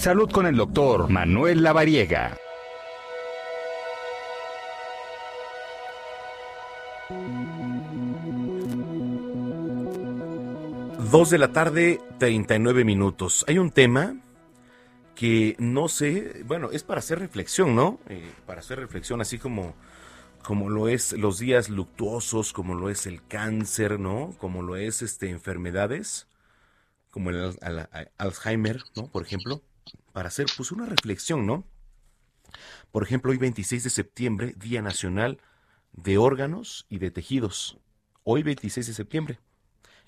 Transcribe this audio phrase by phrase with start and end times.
[0.00, 2.38] Salud con el doctor Manuel Lavariega.
[11.10, 13.44] Dos de la tarde, 39 minutos.
[13.46, 14.16] Hay un tema
[15.14, 18.00] que no sé, bueno, es para hacer reflexión, ¿no?
[18.08, 19.74] Eh, para hacer reflexión, así como,
[20.42, 24.34] como lo es los días luctuosos, como lo es el cáncer, ¿no?
[24.38, 26.26] Como lo es este enfermedades,
[27.10, 27.54] como el,
[28.16, 29.06] Alzheimer, ¿no?
[29.08, 29.60] Por ejemplo,
[30.12, 31.64] para hacer pues una reflexión, ¿no?
[32.90, 35.38] Por ejemplo, hoy 26 de septiembre, Día Nacional
[35.92, 37.78] de Órganos y de Tejidos.
[38.24, 39.40] Hoy 26 de septiembre.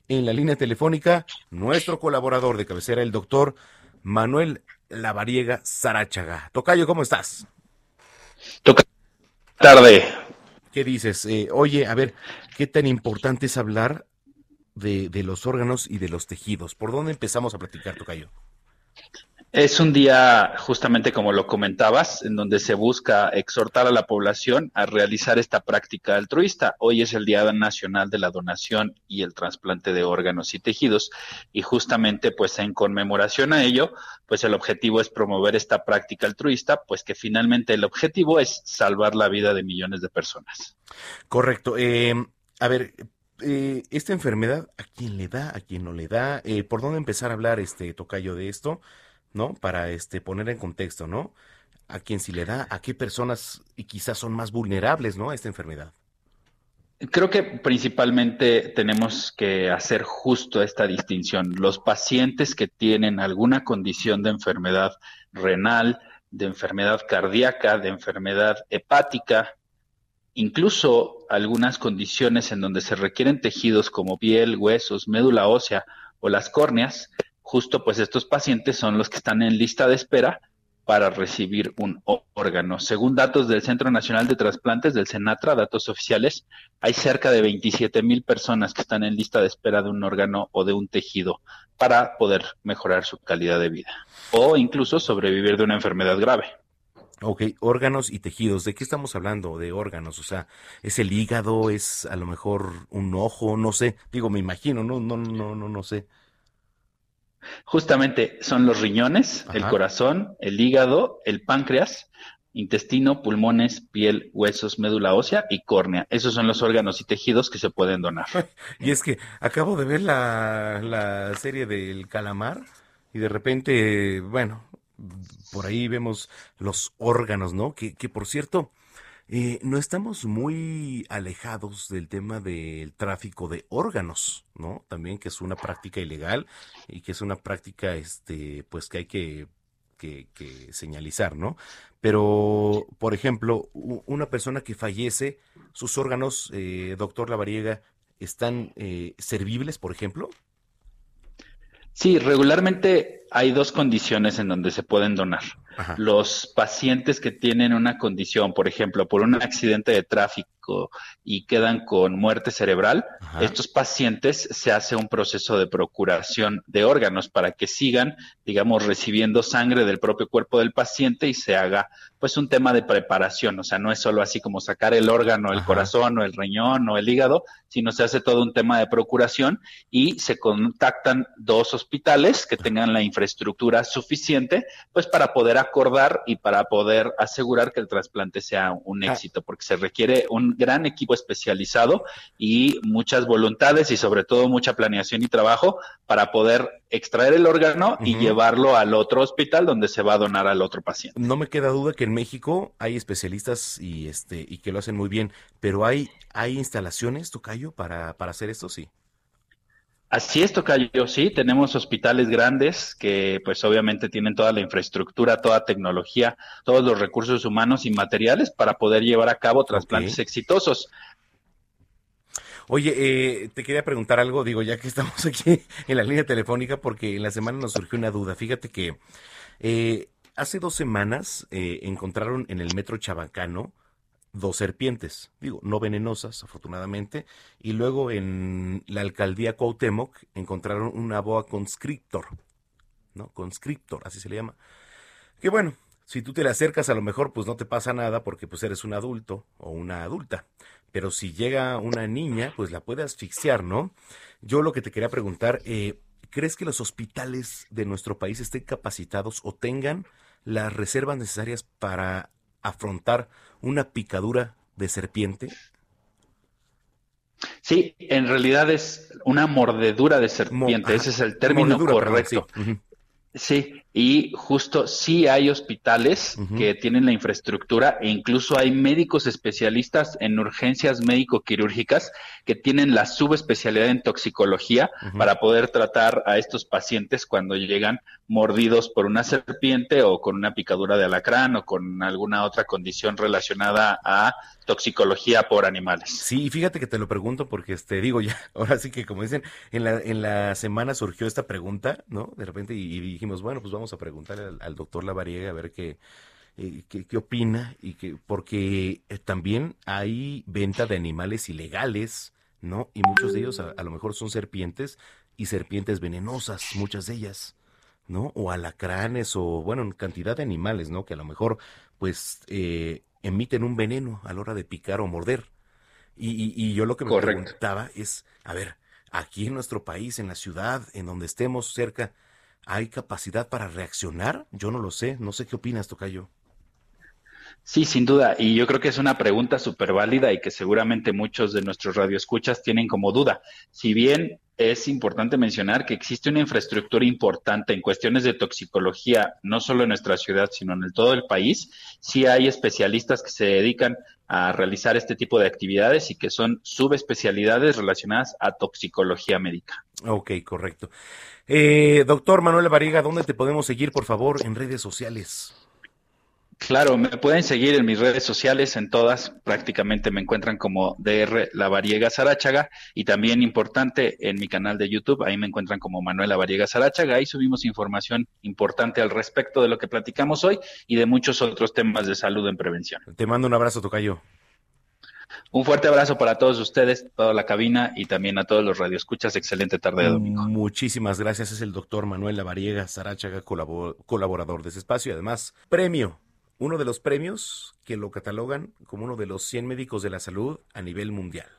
[0.09, 3.55] En la línea telefónica, nuestro colaborador de cabecera, el doctor
[4.03, 6.51] Manuel Lavariega Sarachaga.
[6.53, 7.47] Tocayo, ¿cómo estás?
[8.63, 8.83] Toca
[9.57, 10.05] tarde.
[10.73, 11.25] ¿Qué dices?
[11.27, 12.15] Eh, oye, a ver,
[12.57, 14.07] ¿qué tan importante es hablar
[14.75, 16.75] de, de los órganos y de los tejidos?
[16.75, 18.31] ¿Por dónde empezamos a platicar, Tocayo?
[19.53, 24.71] Es un día, justamente como lo comentabas, en donde se busca exhortar a la población
[24.73, 26.75] a realizar esta práctica altruista.
[26.79, 31.11] Hoy es el Día Nacional de la Donación y el Trasplante de Órganos y Tejidos
[31.53, 33.93] y justamente pues en conmemoración a ello,
[34.25, 39.15] pues el objetivo es promover esta práctica altruista, pues que finalmente el objetivo es salvar
[39.15, 40.79] la vida de millones de personas.
[41.29, 41.77] Correcto.
[41.77, 42.15] Eh,
[42.59, 42.95] a ver,
[43.43, 45.51] eh, esta enfermedad, ¿a quién le da?
[45.55, 46.41] ¿A quién no le da?
[46.43, 48.81] Eh, ¿Por dónde empezar a hablar, este tocayo, de esto?
[49.35, 49.55] ¿No?
[49.55, 51.33] Para este poner en contexto, ¿no?
[51.89, 55.31] A quién si le da, a qué personas y quizás son más vulnerables, ¿no?
[55.31, 55.93] A esta enfermedad.
[57.11, 61.53] Creo que principalmente tenemos que hacer justo esta distinción.
[61.57, 64.93] Los pacientes que tienen alguna condición de enfermedad
[65.33, 65.99] renal,
[66.31, 69.57] de enfermedad cardíaca, de enfermedad hepática,
[70.35, 75.85] incluso algunas condiciones en donde se requieren tejidos como piel, huesos, médula ósea
[76.21, 77.11] o las córneas,
[77.53, 80.41] justo pues estos pacientes son los que están en lista de espera
[80.87, 82.03] para recibir un
[82.33, 82.79] órgano.
[82.79, 86.47] Según datos del Centro Nacional de Trasplantes del CENATRA, datos oficiales,
[86.81, 90.49] hay cerca de 27 mil personas que están en lista de espera de un órgano
[90.53, 91.43] o de un tejido
[91.77, 93.91] para poder mejorar su calidad de vida
[94.31, 96.47] o incluso sobrevivir de una enfermedad grave.
[97.21, 98.65] Ok, órganos y tejidos.
[98.65, 100.19] ¿De qué estamos hablando de órganos?
[100.19, 100.47] O sea,
[100.83, 101.69] ¿es el hígado?
[101.69, 103.59] ¿Es a lo mejor un ojo?
[103.59, 103.97] No sé.
[104.11, 106.07] Digo, me imagino, no, no, no, no, no sé.
[107.65, 112.11] Justamente son los riñones, el corazón, el hígado, el páncreas,
[112.53, 116.07] intestino, pulmones, piel, huesos, médula ósea y córnea.
[116.11, 118.27] Esos son los órganos y tejidos que se pueden donar.
[118.79, 122.63] y es que acabo de ver la, la serie del calamar
[123.13, 124.65] y de repente, bueno,
[125.53, 127.75] por ahí vemos los órganos, ¿no?
[127.75, 128.71] Que, que por cierto,
[129.35, 134.85] eh, no estamos muy alejados del tema del tráfico de órganos, ¿no?
[134.89, 136.47] También que es una práctica ilegal
[136.87, 139.49] y que es una práctica, este, pues que hay que,
[139.97, 141.57] que, señalizar, ¿no?
[142.03, 145.39] Pero, por ejemplo, una persona que fallece,
[145.73, 147.81] sus órganos, eh, doctor Lavariega,
[148.21, 150.29] ¿están eh, servibles, por ejemplo?
[151.95, 155.43] Sí, regularmente hay dos condiciones en donde se pueden donar.
[155.97, 160.91] Los pacientes que tienen una condición, por ejemplo, por un accidente de tráfico
[161.25, 163.05] y quedan con muerte cerebral,
[163.41, 169.43] estos pacientes se hace un proceso de procuración de órganos para que sigan, digamos, recibiendo
[169.43, 171.89] sangre del propio cuerpo del paciente y se haga
[172.19, 175.53] pues un tema de preparación, o sea, no es solo así como sacar el órgano,
[175.53, 178.87] el corazón o el riñón o el hígado, sino se hace todo un tema de
[178.87, 179.59] procuración
[179.91, 183.22] y se contactan dos hospitales que tengan la infraestructura
[183.85, 189.13] suficiente pues para poder acordar y para poder asegurar que el trasplante sea un ah.
[189.13, 192.05] éxito, porque se requiere un gran equipo especializado
[192.39, 197.97] y muchas voluntades y sobre todo mucha planeación y trabajo para poder extraer el órgano
[198.05, 201.19] y llevarlo al otro hospital donde se va a donar al otro paciente.
[201.19, 204.97] No me queda duda que en México hay especialistas y este y que lo hacen
[204.97, 208.89] muy bien, pero hay hay instalaciones, Tocayo, para, para hacer esto, sí.
[210.13, 215.65] Así es, Tocayo, sí, tenemos hospitales grandes que pues obviamente tienen toda la infraestructura, toda
[215.65, 216.37] tecnología,
[216.67, 220.91] todos los recursos humanos y materiales para poder llevar a cabo trasplantes exitosos.
[222.69, 226.77] Oye, eh, te quería preguntar algo, digo, ya que estamos aquí en la línea telefónica,
[226.77, 228.35] porque en la semana nos surgió una duda.
[228.35, 228.99] Fíjate que
[229.61, 233.73] eh, hace dos semanas eh, encontraron en el metro Chabacano
[234.33, 237.27] dos serpientes, digo, no venenosas, afortunadamente,
[237.61, 242.27] y luego en la alcaldía Cuauhtémoc encontraron una boa conscriptor,
[243.15, 243.29] ¿no?
[243.29, 244.57] Conscriptor, así se le llama.
[245.41, 245.75] Que bueno,
[246.07, 248.63] si tú te le acercas a lo mejor pues no te pasa nada porque pues
[248.63, 250.47] eres un adulto o una adulta,
[250.93, 253.95] pero si llega una niña pues la puede asfixiar, ¿no?
[254.41, 256.01] Yo lo que te quería preguntar, eh,
[256.31, 260.07] ¿crees que los hospitales de nuestro país estén capacitados o tengan
[260.45, 262.31] las reservas necesarias para
[262.63, 263.29] afrontar
[263.61, 265.49] una picadura de serpiente?
[267.61, 272.47] Sí, en realidad es una mordedura de serpiente, ese es el término correcto.
[272.55, 272.79] sí.
[273.95, 280.39] Y justo sí hay hospitales que tienen la infraestructura e incluso hay médicos especialistas en
[280.39, 282.13] urgencias médico-quirúrgicas
[282.45, 288.89] que tienen la subespecialidad en toxicología para poder tratar a estos pacientes cuando llegan mordidos
[288.89, 293.99] por una serpiente o con una picadura de alacrán o con alguna otra condición relacionada
[294.05, 294.35] a
[294.65, 296.11] toxicología por animales.
[296.11, 299.23] Sí, fíjate que te lo pregunto porque te este, digo ya, ahora sí que como
[299.23, 302.33] dicen, en la, en la semana surgió esta pregunta, ¿no?
[302.37, 305.97] De repente y, dijimos, bueno, pues vamos a preguntarle al, doctor Lavariega a ver qué,
[306.57, 312.91] eh, qué, opina y que porque eh, también hay venta de animales ilegales, ¿no?
[312.95, 314.99] Y muchos de ellos a, a lo mejor son serpientes
[315.37, 317.55] y serpientes venenosas, muchas de ellas.
[318.09, 318.33] ¿no?
[318.35, 321.05] O alacranes o, bueno, cantidad de animales, ¿no?
[321.05, 321.59] Que a lo mejor,
[321.99, 325.47] pues, eh, emiten un veneno a la hora de picar o morder.
[326.17, 328.77] Y, y, yo lo que me preguntaba es, a ver,
[329.13, 332.13] aquí en nuestro país, en la ciudad, en donde estemos cerca,
[332.67, 334.47] ¿hay capacidad para reaccionar?
[334.51, 336.29] Yo no lo sé, no sé qué opinas, Tocayo.
[337.63, 338.35] Sí, sin duda.
[338.39, 341.97] Y yo creo que es una pregunta súper válida y que seguramente muchos de nuestros
[341.97, 343.41] radioescuchas tienen como duda.
[343.71, 349.61] Si bien es importante mencionar que existe una infraestructura importante en cuestiones de toxicología, no
[349.61, 351.71] solo en nuestra ciudad, sino en todo el país,
[352.01, 353.97] sí hay especialistas que se dedican
[354.29, 359.85] a realizar este tipo de actividades y que son subespecialidades relacionadas a toxicología médica.
[360.07, 360.91] Ok, correcto.
[361.47, 365.55] Eh, doctor Manuel Variga, ¿dónde te podemos seguir, por favor, en redes sociales?
[366.67, 371.49] Claro, me pueden seguir en mis redes sociales, en todas, prácticamente me encuentran como DR
[371.53, 376.29] Lavariega Sarachaga y también importante en mi canal de YouTube, ahí me encuentran como Manuel
[376.29, 381.07] Lavariega Sarachaga, ahí subimos información importante al respecto de lo que platicamos hoy y de
[381.07, 383.03] muchos otros temas de salud en prevención.
[383.17, 384.21] Te mando un abrazo, Tocayo.
[385.51, 389.35] Un fuerte abrazo para todos ustedes, toda la cabina y también a todos los radioescuchas.
[389.37, 390.45] Excelente tarde de domingo.
[390.45, 391.53] Muchísimas gracias.
[391.53, 396.21] Es el doctor Manuel Lavariega Sarachaga, colaborador de ese espacio y además premio
[396.63, 400.21] uno de los premios que lo catalogan como uno de los 100 médicos de la
[400.21, 401.59] salud a nivel mundial.